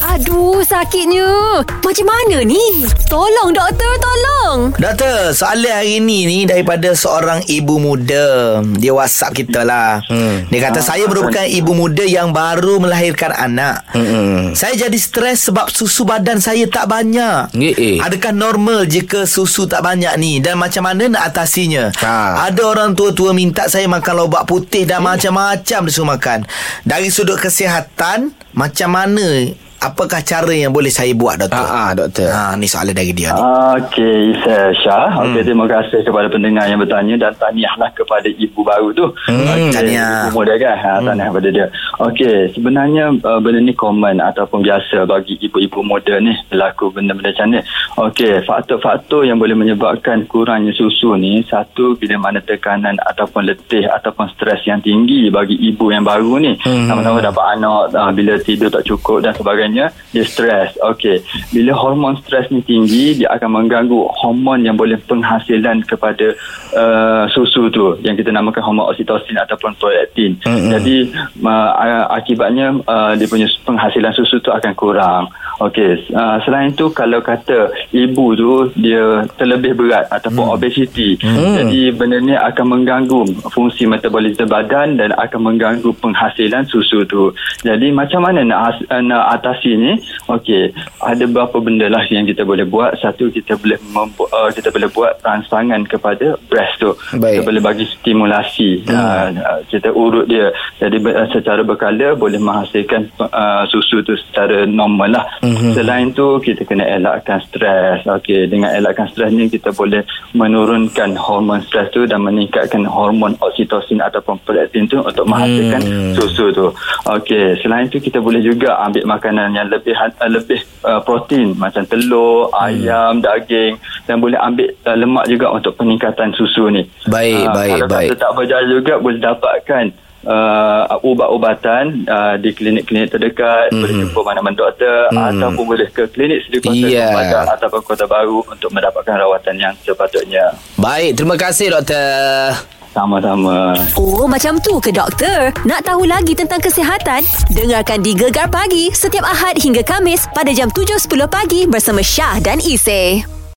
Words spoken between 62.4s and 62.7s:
ni